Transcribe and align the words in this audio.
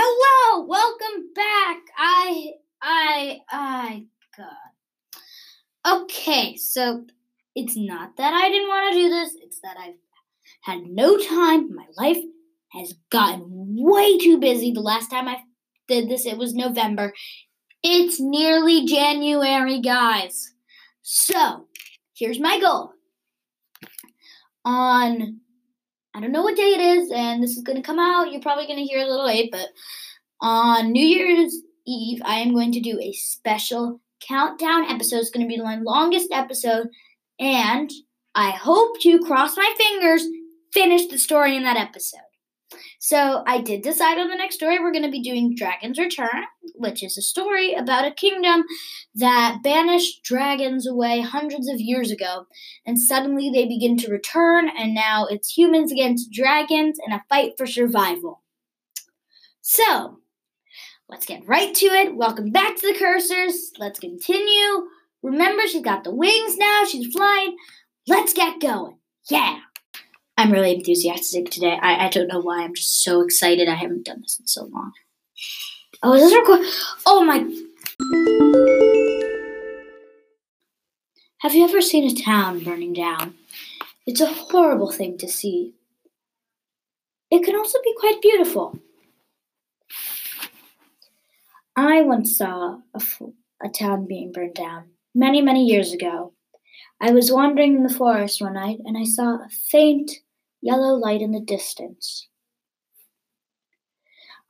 Hello, 0.00 0.64
welcome 0.64 1.24
back. 1.34 1.78
I, 1.98 2.52
I, 2.80 3.40
I, 3.50 4.04
God. 4.36 6.04
Okay, 6.04 6.54
so 6.54 7.04
it's 7.56 7.76
not 7.76 8.16
that 8.16 8.32
I 8.32 8.48
didn't 8.48 8.68
want 8.68 8.92
to 8.92 9.00
do 9.00 9.08
this, 9.08 9.34
it's 9.42 9.58
that 9.64 9.76
I've 9.76 9.96
had 10.60 10.86
no 10.86 11.18
time. 11.18 11.74
My 11.74 11.86
life 11.96 12.22
has 12.74 12.94
gotten 13.10 13.48
way 13.50 14.18
too 14.18 14.38
busy. 14.38 14.70
The 14.70 14.82
last 14.82 15.10
time 15.10 15.26
I 15.26 15.38
did 15.88 16.08
this, 16.08 16.26
it 16.26 16.38
was 16.38 16.54
November. 16.54 17.12
It's 17.82 18.20
nearly 18.20 18.86
January, 18.86 19.80
guys. 19.80 20.52
So, 21.02 21.66
here's 22.16 22.38
my 22.38 22.60
goal. 22.60 22.92
On 24.64 25.40
I 26.18 26.20
don't 26.20 26.32
know 26.32 26.42
what 26.42 26.56
day 26.56 26.74
it 26.74 26.80
is, 26.80 27.12
and 27.12 27.40
this 27.40 27.56
is 27.56 27.62
going 27.62 27.76
to 27.76 27.86
come 27.86 28.00
out. 28.00 28.32
You're 28.32 28.40
probably 28.40 28.66
going 28.66 28.80
to 28.80 28.84
hear 28.84 28.98
a 28.98 29.06
little 29.08 29.24
late, 29.24 29.52
but 29.52 29.68
on 30.40 30.90
New 30.90 31.06
Year's 31.06 31.54
Eve, 31.86 32.20
I 32.24 32.40
am 32.40 32.52
going 32.52 32.72
to 32.72 32.80
do 32.80 32.98
a 32.98 33.12
special 33.12 34.00
countdown 34.18 34.86
episode. 34.86 35.18
It's 35.18 35.30
going 35.30 35.48
to 35.48 35.56
be 35.56 35.62
my 35.62 35.76
longest 35.76 36.32
episode, 36.32 36.88
and 37.38 37.88
I 38.34 38.50
hope 38.50 39.00
to 39.02 39.20
cross 39.20 39.56
my 39.56 39.72
fingers, 39.78 40.24
finish 40.72 41.06
the 41.06 41.18
story 41.18 41.56
in 41.56 41.62
that 41.62 41.76
episode. 41.76 42.18
So 42.98 43.42
I 43.46 43.60
did 43.60 43.82
decide 43.82 44.18
on 44.18 44.28
the 44.28 44.36
next 44.36 44.56
story. 44.56 44.78
We're 44.78 44.92
going 44.92 45.04
to 45.04 45.10
be 45.10 45.22
doing 45.22 45.54
Dragon's 45.54 45.98
Return, 45.98 46.44
which 46.74 47.02
is 47.02 47.16
a 47.16 47.22
story 47.22 47.74
about 47.74 48.06
a 48.06 48.10
kingdom 48.14 48.64
that 49.14 49.60
banished 49.62 50.22
dragons 50.22 50.86
away 50.86 51.20
hundreds 51.20 51.68
of 51.68 51.80
years 51.80 52.10
ago. 52.10 52.46
And 52.84 52.98
suddenly 52.98 53.50
they 53.50 53.66
begin 53.66 53.96
to 53.98 54.10
return, 54.10 54.68
and 54.68 54.94
now 54.94 55.26
it's 55.26 55.56
humans 55.56 55.92
against 55.92 56.32
dragons 56.32 56.98
in 57.04 57.12
a 57.12 57.24
fight 57.28 57.52
for 57.56 57.66
survival. 57.66 58.42
So, 59.60 60.20
let's 61.08 61.26
get 61.26 61.46
right 61.46 61.74
to 61.74 61.86
it. 61.86 62.16
Welcome 62.16 62.50
back 62.50 62.76
to 62.76 62.86
the 62.86 62.98
Cursors. 62.98 63.78
Let's 63.78 64.00
continue. 64.00 64.88
Remember, 65.22 65.66
she's 65.66 65.82
got 65.82 66.04
the 66.04 66.14
wings 66.14 66.56
now, 66.56 66.84
she's 66.84 67.12
flying. 67.12 67.56
Let's 68.06 68.32
get 68.32 68.60
going. 68.60 68.98
Yeah. 69.30 69.58
I'm 70.38 70.52
really 70.52 70.72
enthusiastic 70.72 71.50
today. 71.50 71.76
I, 71.82 72.06
I 72.06 72.08
don't 72.10 72.28
know 72.28 72.38
why. 72.38 72.62
I'm 72.62 72.72
just 72.72 73.02
so 73.02 73.22
excited. 73.22 73.68
I 73.68 73.74
haven't 73.74 74.04
done 74.04 74.20
this 74.20 74.38
in 74.38 74.46
so 74.46 74.66
long. 74.66 74.92
Oh, 76.00 76.14
is 76.14 76.22
this 76.22 76.32
record? 76.32 76.60
Oh 77.06 77.24
my. 77.24 77.38
Have 81.40 81.56
you 81.56 81.64
ever 81.64 81.80
seen 81.80 82.08
a 82.08 82.14
town 82.14 82.60
burning 82.60 82.92
down? 82.92 83.34
It's 84.06 84.20
a 84.20 84.26
horrible 84.26 84.92
thing 84.92 85.18
to 85.18 85.26
see. 85.26 85.74
It 87.32 87.44
can 87.44 87.56
also 87.56 87.78
be 87.82 87.96
quite 87.98 88.22
beautiful. 88.22 88.78
I 91.74 92.02
once 92.02 92.38
saw 92.38 92.78
a, 92.94 93.02
a 93.60 93.68
town 93.68 94.06
being 94.06 94.30
burned 94.30 94.54
down 94.54 94.90
many, 95.16 95.42
many 95.42 95.64
years 95.64 95.92
ago. 95.92 96.32
I 97.00 97.10
was 97.10 97.32
wandering 97.32 97.74
in 97.74 97.82
the 97.82 97.92
forest 97.92 98.40
one 98.40 98.54
night 98.54 98.78
and 98.84 98.96
I 98.96 99.02
saw 99.02 99.34
a 99.34 99.48
faint 99.68 100.12
yellow 100.60 100.94
light 100.94 101.22
in 101.22 101.32
the 101.32 101.40
distance. 101.40 102.28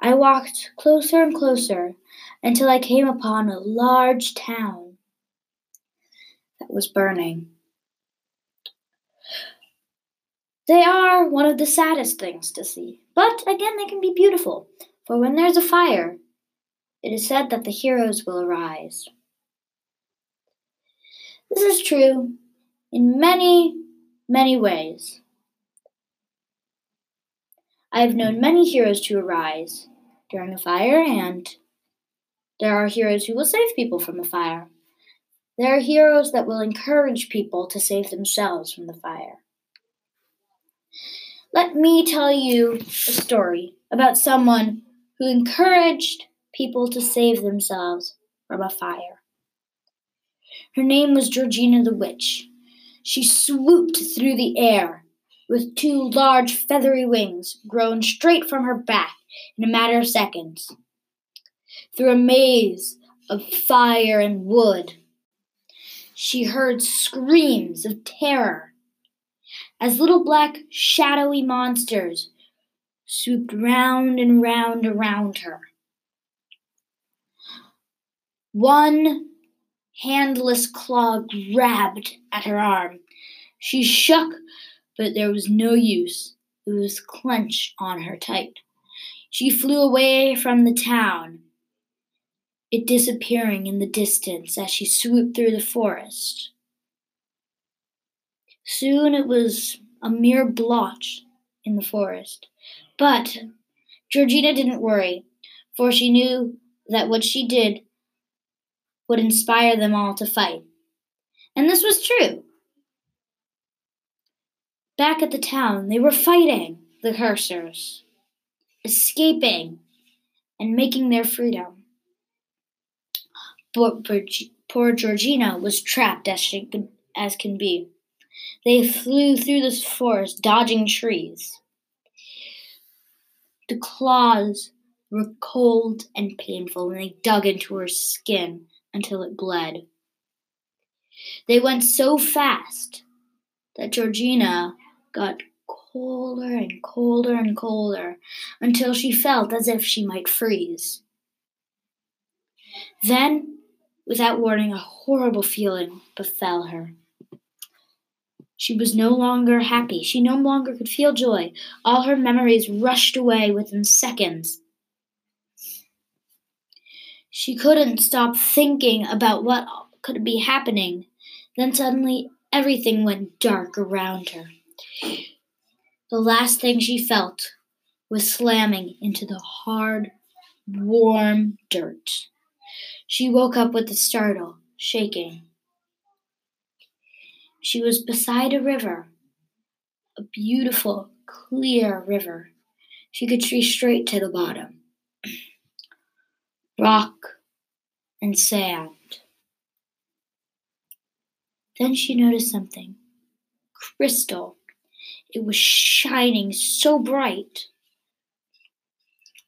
I 0.01 0.15
walked 0.15 0.73
closer 0.77 1.23
and 1.23 1.35
closer 1.35 1.95
until 2.43 2.69
I 2.69 2.79
came 2.79 3.09
upon 3.09 3.49
a 3.49 3.59
large 3.59 4.35
town 4.35 4.97
that 6.61 6.71
was 6.71 6.87
burning. 6.87 7.49
They 10.69 10.85
are 10.85 11.29
one 11.29 11.47
of 11.47 11.59
the 11.59 11.67
saddest 11.67 12.21
things 12.21 12.53
to 12.53 12.65
see, 12.65 13.01
but 13.15 13.43
again, 13.49 13.77
they 13.77 13.87
can 13.87 14.01
be 14.01 14.13
beautiful, 14.15 14.69
for 15.07 15.19
when 15.19 15.35
there's 15.35 15.57
a 15.57 15.63
fire, 15.63 16.19
it 17.03 17.13
is 17.13 17.27
said 17.27 17.51
that 17.51 17.65
the 17.65 17.71
heroes 17.71 18.25
will 18.27 18.41
arise. 18.41 19.07
This 21.51 21.63
is 21.63 21.83
true 21.83 22.35
in 22.93 23.19
many, 23.19 23.81
many 24.29 24.57
ways. 24.57 25.23
I 27.93 28.03
have 28.03 28.15
known 28.15 28.41
many 28.41 28.69
heroes 28.69 29.01
to 29.03 29.19
arise 29.19 29.89
during 30.31 30.53
a 30.53 30.59
fire, 30.59 31.03
and 31.03 31.49
there 32.61 32.77
are 32.77 32.87
heroes 32.87 33.25
who 33.25 33.35
will 33.35 33.45
save 33.45 33.75
people 33.75 33.99
from 33.99 34.19
the 34.19 34.29
fire. 34.29 34.69
There 35.57 35.75
are 35.75 35.81
heroes 35.81 36.33
that 36.33 36.47
will 36.47 36.61
encourage 36.61 37.31
people 37.31 37.67
to 37.69 37.81
save 37.81 38.11
themselves 38.11 38.73
from 38.73 38.87
the 38.87 38.95
fire. 38.95 39.39
Let 41.53 41.75
me 41.75 42.05
tell 42.05 42.31
you 42.31 42.75
a 42.75 42.85
story 42.85 43.75
about 43.91 44.19
someone 44.19 44.83
who 45.19 45.31
encouraged 45.31 46.25
people 46.55 46.89
to 46.91 47.01
save 47.01 47.43
themselves 47.43 48.15
from 48.47 48.61
a 48.63 48.71
fire. 48.71 49.23
Her 50.77 50.83
name 50.83 51.15
was 51.15 51.29
Georgina 51.29 51.83
the 51.83 51.95
Witch. 51.95 52.49
She 53.03 53.25
swooped 53.27 53.97
through 53.97 54.37
the 54.37 54.59
air 54.59 55.05
with 55.49 55.75
two 55.75 56.11
large 56.11 56.57
feathery 56.67 57.07
wings 57.07 57.61
grown 57.67 58.03
straight 58.03 58.49
from 58.49 58.65
her 58.65 58.75
back 58.75 59.17
in 59.57 59.65
a 59.65 59.69
matter 59.69 59.99
of 59.99 60.07
seconds. 60.07 60.75
Through 61.97 62.13
a 62.13 62.17
maze 62.17 62.99
of 63.31 63.43
fire 63.43 64.21
and 64.21 64.45
wood, 64.45 64.95
she 66.15 66.45
heard 66.45 66.83
screams 66.83 67.87
of 67.87 68.05
terror 68.05 68.73
as 69.81 70.01
little 70.01 70.25
black 70.25 70.59
shadowy 70.71 71.43
monsters 71.43 72.31
swooped 73.07 73.53
round 73.53 74.19
and 74.19 74.43
round 74.43 74.85
around 74.85 75.39
her. 75.39 75.61
One 78.53 79.29
handless 80.03 80.67
claw 80.67 81.21
grabbed 81.53 82.17
at 82.33 82.45
her 82.45 82.59
arm. 82.59 83.01
She 83.59 83.83
shook 83.83 84.35
but 84.99 85.15
there 85.15 85.31
was 85.31 85.49
no 85.49 85.73
use. 85.73 86.35
It 86.67 86.73
was 86.73 87.01
clenched 87.01 87.75
on 87.79 88.03
her 88.03 88.17
tight. 88.17 88.59
She 89.31 89.49
flew 89.49 89.81
away 89.81 90.35
from 90.35 90.65
the 90.65 90.75
town, 90.75 91.41
it 92.71 92.87
disappearing 92.87 93.67
in 93.67 93.79
the 93.79 93.89
distance 93.89 94.59
as 94.59 94.71
she 94.71 94.85
swooped 94.85 95.37
through 95.37 95.53
the 95.53 95.61
forest. 95.61 96.51
Soon 98.65 99.15
it 99.15 99.27
was 99.27 99.79
a 100.03 100.11
mere 100.11 100.45
blotch 100.45 101.23
in 101.65 101.77
the 101.77 101.83
forest. 101.83 102.49
But 102.99 103.39
Georgina 104.11 104.55
didn't 104.55 104.83
worry, 104.83 105.25
for 105.77 105.93
she 105.93 106.11
knew 106.11 106.59
that 106.89 107.09
what 107.09 107.25
she 107.25 107.47
did 107.47 107.81
would 109.09 109.19
inspire 109.19 109.77
them 109.77 109.95
all 109.95 110.15
to 110.15 110.27
fight. 110.27 110.63
And 111.57 111.69
this 111.69 111.83
was 111.83 112.07
true. 112.07 112.45
Back 114.99 115.23
at 115.23 115.31
the 115.31 115.39
town, 115.39 115.89
they 115.89 116.01
were 116.01 116.11
fighting 116.11 116.81
the 117.05 117.13
cursors, 117.13 118.03
escaping, 118.85 119.79
and 120.59 120.75
making 120.75 121.09
their 121.09 121.23
freedom. 121.23 121.85
Poor 123.73 124.93
Georgina 124.93 125.57
was 125.57 125.81
trapped 125.81 126.27
as 126.27 126.41
she 126.41 126.69
as 127.17 127.37
can 127.37 127.57
be. 127.57 127.89
They 128.65 128.89
flew 128.89 129.37
through 129.37 129.61
the 129.61 129.71
forest, 129.71 130.43
dodging 130.43 130.89
trees. 130.89 131.61
The 133.69 133.77
claws 133.77 134.73
were 135.13 135.33
cold 135.41 136.07
and 136.17 136.37
painful, 136.37 136.91
and 136.91 137.01
they 137.01 137.17
dug 137.23 137.47
into 137.47 137.77
her 137.77 137.87
skin 137.87 138.67
until 138.93 139.23
it 139.23 139.37
bled. 139.37 139.87
They 141.47 141.61
went 141.61 141.85
so 141.85 142.19
fast 142.19 143.05
that 143.77 143.93
Georgina 143.93 144.75
got 145.13 145.43
colder 145.67 146.57
and 146.57 146.83
colder 146.83 147.35
and 147.35 147.57
colder 147.57 148.17
until 148.61 148.95
she 148.95 149.13
felt 149.13 149.53
as 149.53 149.69
if 149.69 149.85
she 149.85 150.07
might 150.07 150.29
freeze. 150.29 151.03
Then, 153.03 153.59
without 154.07 154.41
warning, 154.41 154.73
a 154.73 154.79
horrible 154.79 155.43
feeling 155.43 156.01
befell 156.17 156.65
her. 156.65 156.93
She 158.57 158.77
was 158.77 158.95
no 158.95 159.11
longer 159.11 159.61
happy. 159.61 160.03
She 160.03 160.21
no 160.21 160.37
longer 160.37 160.75
could 160.75 160.89
feel 160.89 161.13
joy. 161.13 161.53
All 161.85 162.03
her 162.03 162.17
memories 162.17 162.69
rushed 162.69 163.17
away 163.17 163.53
within 163.53 163.85
seconds. 163.85 164.61
She 167.31 167.55
couldn't 167.55 167.99
stop 167.99 168.37
thinking 168.37 169.07
about 169.07 169.45
what 169.45 169.69
could 170.03 170.25
be 170.25 170.39
happening. 170.41 171.07
Then 171.57 171.73
suddenly 171.73 172.31
everything 172.53 173.05
went 173.05 173.39
dark 173.39 173.79
around 173.79 174.31
her. 174.31 174.47
The 175.03 176.19
last 176.19 176.61
thing 176.61 176.81
she 176.81 176.99
felt 176.99 177.53
was 178.11 178.33
slamming 178.33 178.97
into 179.01 179.27
the 179.27 179.39
hard, 179.39 180.11
warm 180.67 181.59
dirt. 181.71 182.27
She 183.07 183.29
woke 183.29 183.57
up 183.57 183.73
with 183.73 183.91
a 183.91 183.95
startle, 183.95 184.59
shaking. 184.77 185.43
She 187.61 187.83
was 187.83 188.03
beside 188.03 188.53
a 188.53 188.63
river, 188.63 189.09
a 190.17 190.23
beautiful, 190.23 191.11
clear 191.27 192.03
river. 192.07 192.51
She 193.11 193.27
could 193.27 193.43
see 193.43 193.63
straight 193.63 194.07
to 194.09 194.21
the 194.21 194.29
bottom. 194.29 194.81
rock, 196.79 197.39
and 198.21 198.39
sand. 198.39 198.91
Then 201.79 201.95
she 201.95 202.15
noticed 202.15 202.51
something 202.51 202.97
crystal. 203.97 204.58
It 205.31 205.45
was 205.45 205.57
shining 205.57 206.53
so 206.53 206.99
bright. 206.99 207.67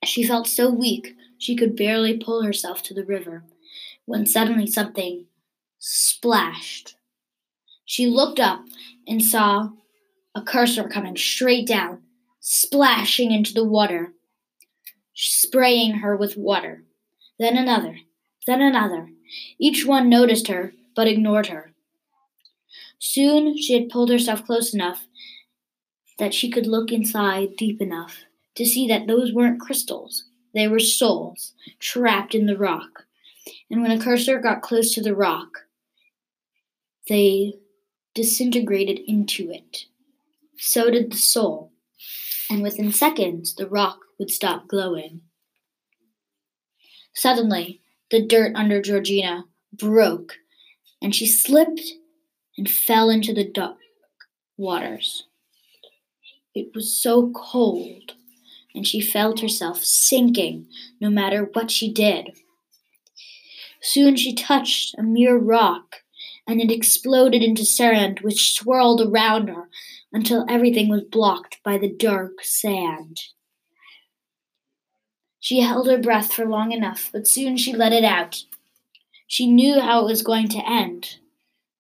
She 0.04 0.22
felt 0.22 0.46
so 0.46 0.70
weak 0.70 1.14
she 1.38 1.56
could 1.56 1.76
barely 1.76 2.18
pull 2.18 2.42
herself 2.42 2.82
to 2.84 2.94
the 2.94 3.04
river 3.04 3.44
when 4.04 4.26
suddenly 4.26 4.66
something 4.66 5.26
splashed. 5.78 6.96
She 7.84 8.06
looked 8.06 8.38
up 8.38 8.64
and 9.06 9.24
saw 9.24 9.70
a 10.34 10.42
cursor 10.42 10.84
coming 10.88 11.16
straight 11.16 11.66
down, 11.66 12.02
splashing 12.40 13.32
into 13.32 13.52
the 13.52 13.64
water, 13.64 14.12
spraying 15.14 15.94
her 15.96 16.16
with 16.16 16.36
water. 16.36 16.84
Then 17.38 17.56
another, 17.56 17.96
then 18.46 18.60
another. 18.60 19.08
Each 19.58 19.86
one 19.86 20.08
noticed 20.08 20.48
her, 20.48 20.72
but 20.94 21.08
ignored 21.08 21.46
her. 21.46 21.72
Soon 22.98 23.56
she 23.56 23.72
had 23.72 23.88
pulled 23.88 24.10
herself 24.10 24.44
close 24.44 24.74
enough 24.74 25.06
that 26.20 26.34
she 26.34 26.50
could 26.50 26.66
look 26.66 26.92
inside 26.92 27.56
deep 27.56 27.80
enough 27.80 28.18
to 28.54 28.66
see 28.66 28.86
that 28.86 29.06
those 29.06 29.32
weren't 29.32 29.60
crystals. 29.60 30.26
They 30.54 30.68
were 30.68 30.78
souls 30.78 31.54
trapped 31.80 32.34
in 32.34 32.44
the 32.44 32.58
rock. 32.58 33.06
And 33.70 33.80
when 33.80 33.90
a 33.90 33.98
cursor 33.98 34.38
got 34.38 34.60
close 34.60 34.92
to 34.94 35.02
the 35.02 35.16
rock, 35.16 35.60
they 37.08 37.54
disintegrated 38.14 39.00
into 39.06 39.50
it. 39.50 39.86
So 40.58 40.90
did 40.90 41.10
the 41.10 41.16
soul. 41.16 41.72
And 42.50 42.62
within 42.62 42.92
seconds, 42.92 43.54
the 43.54 43.68
rock 43.68 44.00
would 44.18 44.30
stop 44.30 44.68
glowing. 44.68 45.22
Suddenly, 47.14 47.80
the 48.10 48.26
dirt 48.26 48.52
under 48.54 48.82
Georgina 48.82 49.44
broke, 49.72 50.34
and 51.00 51.14
she 51.14 51.26
slipped 51.26 51.80
and 52.58 52.68
fell 52.68 53.08
into 53.08 53.32
the 53.32 53.44
dark 53.44 53.78
waters. 54.58 55.24
It 56.54 56.72
was 56.74 57.00
so 57.00 57.30
cold, 57.30 58.14
and 58.74 58.86
she 58.86 59.00
felt 59.00 59.40
herself 59.40 59.84
sinking 59.84 60.66
no 61.00 61.08
matter 61.08 61.48
what 61.52 61.70
she 61.70 61.92
did. 61.92 62.30
Soon 63.80 64.16
she 64.16 64.34
touched 64.34 64.94
a 64.98 65.02
mere 65.02 65.36
rock, 65.36 66.02
and 66.46 66.60
it 66.60 66.72
exploded 66.72 67.42
into 67.42 67.64
sand 67.64 68.20
which 68.20 68.52
swirled 68.52 69.00
around 69.00 69.48
her 69.48 69.68
until 70.12 70.44
everything 70.48 70.88
was 70.88 71.02
blocked 71.02 71.58
by 71.64 71.78
the 71.78 71.88
dark 71.88 72.42
sand. 72.42 73.20
She 75.38 75.60
held 75.60 75.86
her 75.86 75.98
breath 75.98 76.32
for 76.32 76.46
long 76.46 76.72
enough, 76.72 77.10
but 77.12 77.28
soon 77.28 77.56
she 77.56 77.72
let 77.72 77.92
it 77.92 78.04
out. 78.04 78.44
She 79.26 79.46
knew 79.46 79.80
how 79.80 80.00
it 80.00 80.10
was 80.10 80.22
going 80.22 80.48
to 80.48 80.68
end. 80.68 81.18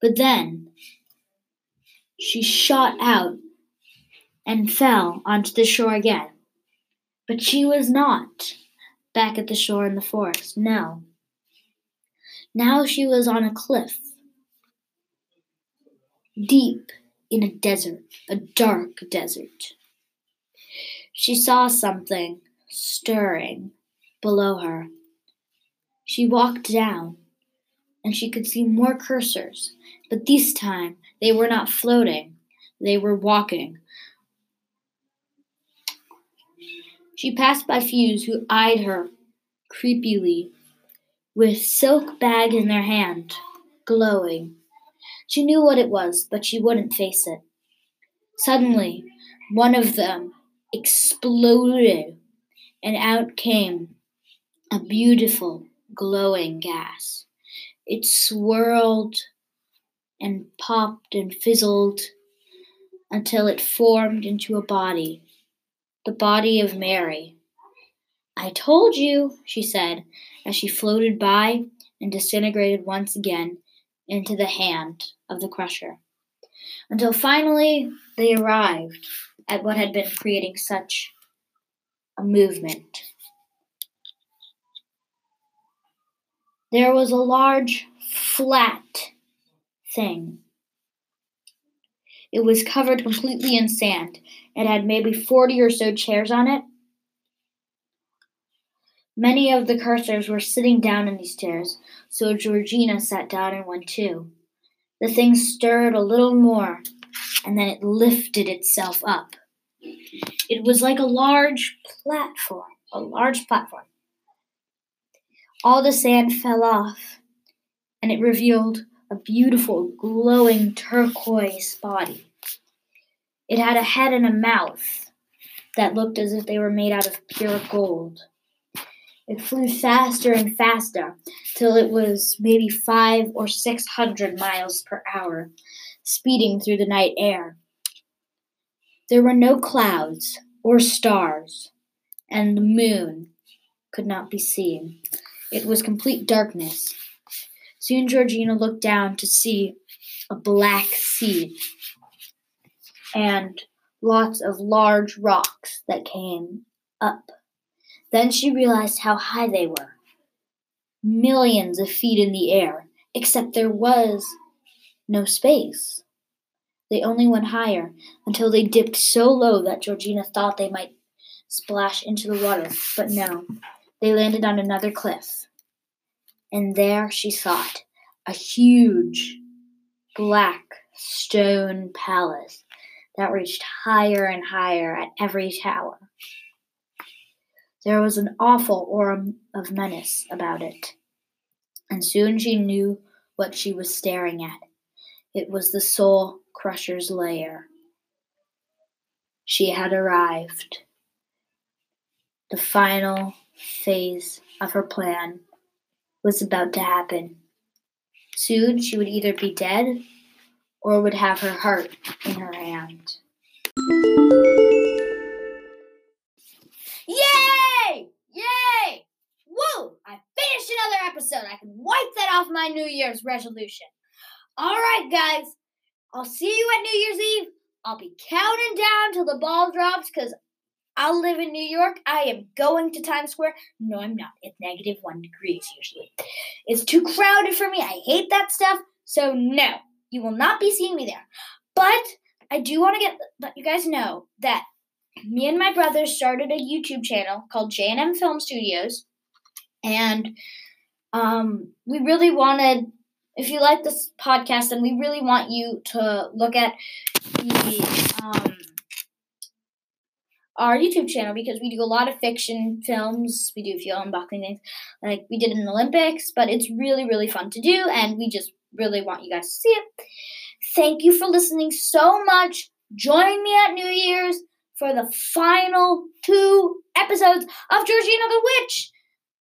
But 0.00 0.16
then 0.16 0.70
she 2.18 2.42
shot 2.42 2.96
out 3.00 3.36
and 4.46 4.70
fell 4.70 5.22
onto 5.24 5.52
the 5.52 5.64
shore 5.64 5.94
again. 5.94 6.30
But 7.28 7.42
she 7.42 7.64
was 7.64 7.90
not 7.90 8.54
back 9.14 9.38
at 9.38 9.46
the 9.46 9.54
shore 9.54 9.86
in 9.86 9.94
the 9.94 10.00
forest, 10.00 10.56
no. 10.56 11.02
Now 12.54 12.84
she 12.84 13.06
was 13.06 13.28
on 13.28 13.44
a 13.44 13.52
cliff, 13.52 13.98
deep 16.36 16.90
in 17.30 17.42
a 17.42 17.50
desert, 17.50 18.02
a 18.28 18.36
dark 18.36 18.98
desert. 19.10 19.74
She 21.12 21.34
saw 21.34 21.68
something 21.68 22.40
stirring 22.68 23.72
below 24.20 24.58
her. 24.58 24.88
She 26.04 26.26
walked 26.26 26.72
down, 26.72 27.18
and 28.02 28.16
she 28.16 28.30
could 28.30 28.46
see 28.46 28.64
more 28.64 28.96
cursors, 28.96 29.70
but 30.08 30.26
this 30.26 30.52
time 30.52 30.96
they 31.20 31.30
were 31.30 31.48
not 31.48 31.68
floating, 31.68 32.36
they 32.80 32.96
were 32.96 33.14
walking. 33.14 33.79
She 37.20 37.34
passed 37.34 37.66
by 37.66 37.80
few 37.80 38.18
who 38.18 38.46
eyed 38.48 38.80
her 38.84 39.10
creepily, 39.70 40.52
with 41.34 41.58
silk 41.58 42.18
bags 42.18 42.54
in 42.54 42.68
their 42.68 42.80
hand, 42.80 43.34
glowing. 43.84 44.54
She 45.26 45.44
knew 45.44 45.62
what 45.62 45.76
it 45.76 45.90
was, 45.90 46.26
but 46.30 46.46
she 46.46 46.58
wouldn't 46.58 46.94
face 46.94 47.26
it. 47.26 47.40
Suddenly, 48.38 49.04
one 49.52 49.74
of 49.74 49.96
them 49.96 50.32
exploded, 50.72 52.16
and 52.82 52.96
out 52.96 53.36
came 53.36 53.96
a 54.72 54.78
beautiful 54.78 55.66
glowing 55.94 56.58
gas. 56.58 57.26
It 57.84 58.06
swirled 58.06 59.16
and 60.18 60.46
popped 60.56 61.14
and 61.14 61.34
fizzled 61.34 62.00
until 63.10 63.46
it 63.46 63.60
formed 63.60 64.24
into 64.24 64.56
a 64.56 64.62
body, 64.62 65.22
the 66.04 66.12
body 66.12 66.60
of 66.60 66.76
Mary. 66.76 67.36
I 68.36 68.50
told 68.50 68.96
you, 68.96 69.38
she 69.44 69.62
said, 69.62 70.04
as 70.46 70.56
she 70.56 70.68
floated 70.68 71.18
by 71.18 71.64
and 72.00 72.10
disintegrated 72.10 72.86
once 72.86 73.16
again 73.16 73.58
into 74.08 74.34
the 74.34 74.46
hand 74.46 75.04
of 75.28 75.40
the 75.40 75.48
crusher, 75.48 75.98
until 76.88 77.12
finally 77.12 77.90
they 78.16 78.34
arrived 78.34 79.06
at 79.48 79.62
what 79.62 79.76
had 79.76 79.92
been 79.92 80.08
creating 80.16 80.56
such 80.56 81.12
a 82.18 82.22
movement. 82.22 83.02
There 86.72 86.94
was 86.94 87.10
a 87.10 87.16
large, 87.16 87.86
flat 88.10 89.10
thing. 89.92 90.38
It 92.32 92.44
was 92.44 92.62
covered 92.62 93.02
completely 93.02 93.56
in 93.56 93.68
sand. 93.68 94.20
It 94.60 94.66
had 94.66 94.84
maybe 94.84 95.14
40 95.14 95.58
or 95.62 95.70
so 95.70 95.94
chairs 95.94 96.30
on 96.30 96.46
it. 96.46 96.62
Many 99.16 99.50
of 99.54 99.66
the 99.66 99.76
cursors 99.76 100.28
were 100.28 100.38
sitting 100.38 100.82
down 100.82 101.08
in 101.08 101.16
these 101.16 101.34
chairs, 101.34 101.78
so 102.10 102.34
Georgina 102.34 103.00
sat 103.00 103.30
down 103.30 103.54
in 103.54 103.62
one 103.62 103.84
too. 103.86 104.32
The 105.00 105.08
thing 105.08 105.34
stirred 105.34 105.94
a 105.94 106.02
little 106.02 106.34
more, 106.34 106.82
and 107.46 107.58
then 107.58 107.68
it 107.68 107.82
lifted 107.82 108.50
itself 108.50 109.02
up. 109.06 109.34
It 109.80 110.62
was 110.62 110.82
like 110.82 110.98
a 110.98 111.04
large 111.04 111.78
platform, 112.02 112.68
a 112.92 113.00
large 113.00 113.48
platform. 113.48 113.84
All 115.64 115.82
the 115.82 115.90
sand 115.90 116.34
fell 116.34 116.62
off, 116.62 117.18
and 118.02 118.12
it 118.12 118.20
revealed 118.20 118.84
a 119.10 119.14
beautiful, 119.16 119.90
glowing 119.98 120.74
turquoise 120.74 121.76
body. 121.76 122.29
It 123.50 123.58
had 123.58 123.76
a 123.76 123.82
head 123.82 124.12
and 124.12 124.24
a 124.24 124.32
mouth 124.32 125.10
that 125.76 125.94
looked 125.94 126.18
as 126.18 126.32
if 126.32 126.46
they 126.46 126.60
were 126.60 126.70
made 126.70 126.92
out 126.92 127.08
of 127.08 127.26
pure 127.26 127.60
gold. 127.68 128.20
It 129.26 129.40
flew 129.40 129.68
faster 129.68 130.32
and 130.32 130.56
faster 130.56 131.16
till 131.56 131.74
it 131.74 131.90
was 131.90 132.36
maybe 132.38 132.68
five 132.68 133.26
or 133.34 133.48
six 133.48 133.86
hundred 133.88 134.38
miles 134.38 134.82
per 134.82 135.02
hour, 135.12 135.50
speeding 136.04 136.60
through 136.60 136.76
the 136.76 136.86
night 136.86 137.14
air. 137.18 137.56
There 139.08 139.22
were 139.22 139.34
no 139.34 139.58
clouds 139.58 140.38
or 140.62 140.78
stars, 140.78 141.72
and 142.30 142.56
the 142.56 142.62
moon 142.62 143.30
could 143.92 144.06
not 144.06 144.30
be 144.30 144.38
seen. 144.38 145.00
It 145.50 145.66
was 145.66 145.82
complete 145.82 146.24
darkness. 146.24 146.94
Soon 147.80 148.06
Georgina 148.06 148.54
looked 148.54 148.80
down 148.80 149.16
to 149.16 149.26
see 149.26 149.74
a 150.30 150.36
black 150.36 150.86
sea 150.86 151.58
and 153.14 153.60
lots 154.02 154.40
of 154.40 154.58
large 154.58 155.18
rocks 155.18 155.82
that 155.88 156.04
came 156.04 156.62
up. 157.00 157.30
Then 158.12 158.30
she 158.30 158.54
realized 158.54 158.98
how 158.98 159.16
high 159.16 159.48
they 159.48 159.66
were 159.66 159.96
millions 161.02 161.78
of 161.78 161.88
feet 161.88 162.18
in 162.18 162.32
the 162.32 162.52
air, 162.52 162.86
except 163.14 163.54
there 163.54 163.70
was 163.70 164.26
no 165.08 165.24
space. 165.24 166.02
They 166.90 167.02
only 167.02 167.26
went 167.26 167.46
higher 167.46 167.92
until 168.26 168.50
they 168.50 168.64
dipped 168.64 168.96
so 168.96 169.30
low 169.30 169.62
that 169.62 169.80
Georgina 169.80 170.24
thought 170.24 170.56
they 170.56 170.68
might 170.68 170.92
splash 171.48 172.02
into 172.02 172.28
the 172.28 172.44
water, 172.44 172.68
but 172.96 173.10
no, 173.10 173.46
they 174.00 174.12
landed 174.12 174.44
on 174.44 174.58
another 174.58 174.90
cliff 174.90 175.46
and 176.52 176.74
there 176.74 177.10
she 177.10 177.30
sought 177.30 177.84
a 178.26 178.32
huge 178.32 179.36
black 180.16 180.64
stone 180.94 181.90
palace 181.94 182.64
that 183.20 183.32
reached 183.32 183.62
higher 183.84 184.24
and 184.24 184.42
higher 184.42 184.96
at 184.96 185.10
every 185.20 185.52
tower. 185.62 185.98
There 187.84 188.00
was 188.00 188.16
an 188.16 188.34
awful 188.40 188.86
aura 188.88 189.26
of 189.54 189.70
menace 189.70 190.24
about 190.30 190.62
it, 190.62 190.94
and 191.90 192.02
soon 192.02 192.38
she 192.38 192.56
knew 192.56 192.98
what 193.36 193.54
she 193.54 193.74
was 193.74 193.94
staring 193.94 194.42
at. 194.42 194.58
It 195.34 195.50
was 195.50 195.70
the 195.70 195.82
Soul 195.82 196.38
Crusher's 196.54 197.10
lair. 197.10 197.66
She 199.44 199.68
had 199.68 199.92
arrived. 199.92 200.78
The 202.50 202.56
final 202.56 203.34
phase 203.54 204.40
of 204.62 204.72
her 204.72 204.82
plan 204.82 205.40
was 206.24 206.40
about 206.40 206.72
to 206.72 206.80
happen. 206.80 207.36
Soon 208.34 208.80
she 208.80 208.96
would 208.96 209.08
either 209.08 209.34
be 209.34 209.54
dead 209.54 210.02
or 210.82 211.00
would 211.00 211.14
have 211.14 211.40
her 211.40 211.52
heart 211.52 211.96
in 212.24 212.34
her 212.34 212.52
hand. 212.52 213.16
Yay! 217.06 218.08
Yay! 218.32 219.04
Woo! 219.48 219.92
I 220.06 220.18
finished 220.36 220.72
another 220.72 221.10
episode. 221.10 221.46
I 221.50 221.56
can 221.56 221.72
wipe 221.76 222.14
that 222.16 222.30
off 222.34 222.48
my 222.50 222.68
New 222.68 222.86
Year's 222.86 223.24
resolution. 223.24 223.86
All 224.56 224.74
right, 224.74 225.08
guys. 225.10 225.54
I'll 226.12 226.24
see 226.24 226.46
you 226.46 226.70
at 226.76 226.82
New 226.82 226.98
Year's 226.98 227.20
Eve. 227.20 227.48
I'll 227.84 227.98
be 227.98 228.14
counting 228.28 228.74
down 228.76 229.12
till 229.12 229.24
the 229.24 229.38
ball 229.38 229.72
drops 229.72 230.10
because 230.10 230.34
I'll 230.96 231.20
live 231.20 231.38
in 231.38 231.52
New 231.52 231.62
York. 231.62 232.00
I 232.04 232.22
am 232.22 232.46
going 232.56 232.92
to 232.92 233.00
Times 233.00 233.30
Square. 233.30 233.54
No, 233.78 234.00
I'm 234.00 234.16
not. 234.16 234.32
It's 234.42 234.56
negative 234.60 234.96
one 235.02 235.22
degrees 235.22 235.66
usually. 235.78 236.12
It's 236.66 236.84
too 236.84 237.02
crowded 237.02 237.54
for 237.54 237.70
me. 237.70 237.80
I 237.80 238.00
hate 238.04 238.28
that 238.30 238.52
stuff. 238.52 238.80
So, 239.04 239.32
no, 239.32 239.76
you 240.10 240.22
will 240.22 240.36
not 240.36 240.60
be 240.60 240.72
seeing 240.72 240.96
me 240.96 241.06
there. 241.06 241.26
But 241.74 242.04
I 242.50 242.60
do 242.60 242.80
want 242.80 242.96
to 242.96 243.00
get 243.00 243.18
let 243.40 243.56
you 243.56 243.64
guys 243.64 243.86
know 243.86 244.26
that 244.40 244.64
me 245.26 245.48
and 245.48 245.58
my 245.58 245.72
brother 245.72 246.06
started 246.06 246.50
a 246.50 246.60
YouTube 246.60 247.04
channel 247.04 247.44
called 247.50 247.70
J&M 247.70 248.14
Film 248.14 248.40
Studios. 248.40 249.06
And 249.82 250.36
um, 251.12 251.72
we 251.86 252.00
really 252.00 252.30
wanted 252.30 252.86
if 253.36 253.48
you 253.48 253.60
like 253.60 253.84
this 253.84 254.10
podcast, 254.20 254.68
then 254.68 254.82
we 254.82 254.98
really 255.00 255.22
want 255.22 255.50
you 255.50 255.80
to 255.86 256.28
look 256.34 256.56
at 256.56 256.74
the 257.38 258.12
um, 258.22 258.56
our 260.56 260.76
YouTube 260.76 261.08
channel 261.08 261.32
because 261.32 261.58
we 261.60 261.70
do 261.70 261.82
a 261.82 261.84
lot 261.84 262.08
of 262.08 262.18
fiction 262.18 262.82
films. 262.84 263.52
We 263.56 263.62
do 263.62 263.76
a 263.76 263.78
few 263.78 263.94
unboxing 263.94 264.40
things, 264.40 264.60
like 265.02 265.26
we 265.30 265.38
did 265.38 265.52
in 265.52 265.64
the 265.64 265.70
Olympics. 265.70 266.32
But 266.34 266.50
it's 266.50 266.70
really, 266.70 267.06
really 267.06 267.28
fun 267.28 267.50
to 267.50 267.60
do, 267.60 267.86
and 267.90 268.18
we 268.18 268.28
just 268.28 268.52
really 268.76 269.02
want 269.02 269.24
you 269.24 269.30
guys 269.30 269.46
to 269.46 269.52
see 269.52 269.68
it. 269.68 269.84
Thank 270.74 271.02
you 271.02 271.16
for 271.16 271.26
listening 271.26 271.70
so 271.70 272.22
much. 272.24 272.70
Join 272.94 273.42
me 273.42 273.56
at 273.66 273.74
New 273.74 273.86
Year's 273.86 274.36
for 274.78 274.92
the 274.94 275.12
final 275.34 276.04
two 276.24 276.80
episodes 276.96 277.44
of 277.44 277.86
Georgina 277.86 278.28
the 278.28 278.42
Witch. 278.44 278.90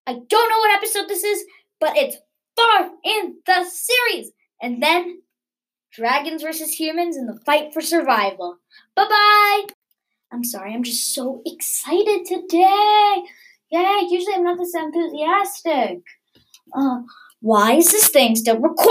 I 0.08 0.14
don't 0.28 0.50
know 0.50 0.58
what 0.60 0.76
episode 0.76 1.08
this 1.08 1.24
is, 1.24 1.46
but 1.80 1.96
it's 1.96 2.18
far 2.56 2.90
in 3.04 3.36
the 3.46 3.66
series. 3.66 4.32
And 4.62 4.84
then 4.84 5.22
dragons 5.92 6.42
versus 6.42 6.72
humans 6.72 7.18
in 7.18 7.26
the 7.26 7.40
fight 7.46 7.74
for 7.74 7.82
survival. 7.82 8.58
Bye 8.96 9.08
bye. 9.10 9.66
I'm 10.32 10.44
sorry, 10.44 10.74
I'm 10.74 10.84
just 10.84 11.14
so 11.14 11.42
excited 11.46 12.26
today. 12.26 13.24
Yeah, 13.72 14.02
usually 14.10 14.36
I'm 14.36 14.44
not 14.44 14.58
this 14.58 14.76
enthusiastic. 14.76 16.02
Uh, 16.74 17.00
why 17.42 17.74
is 17.74 17.92
this 17.92 18.10
thing 18.10 18.36
still 18.36 18.60
recording? 18.60 18.80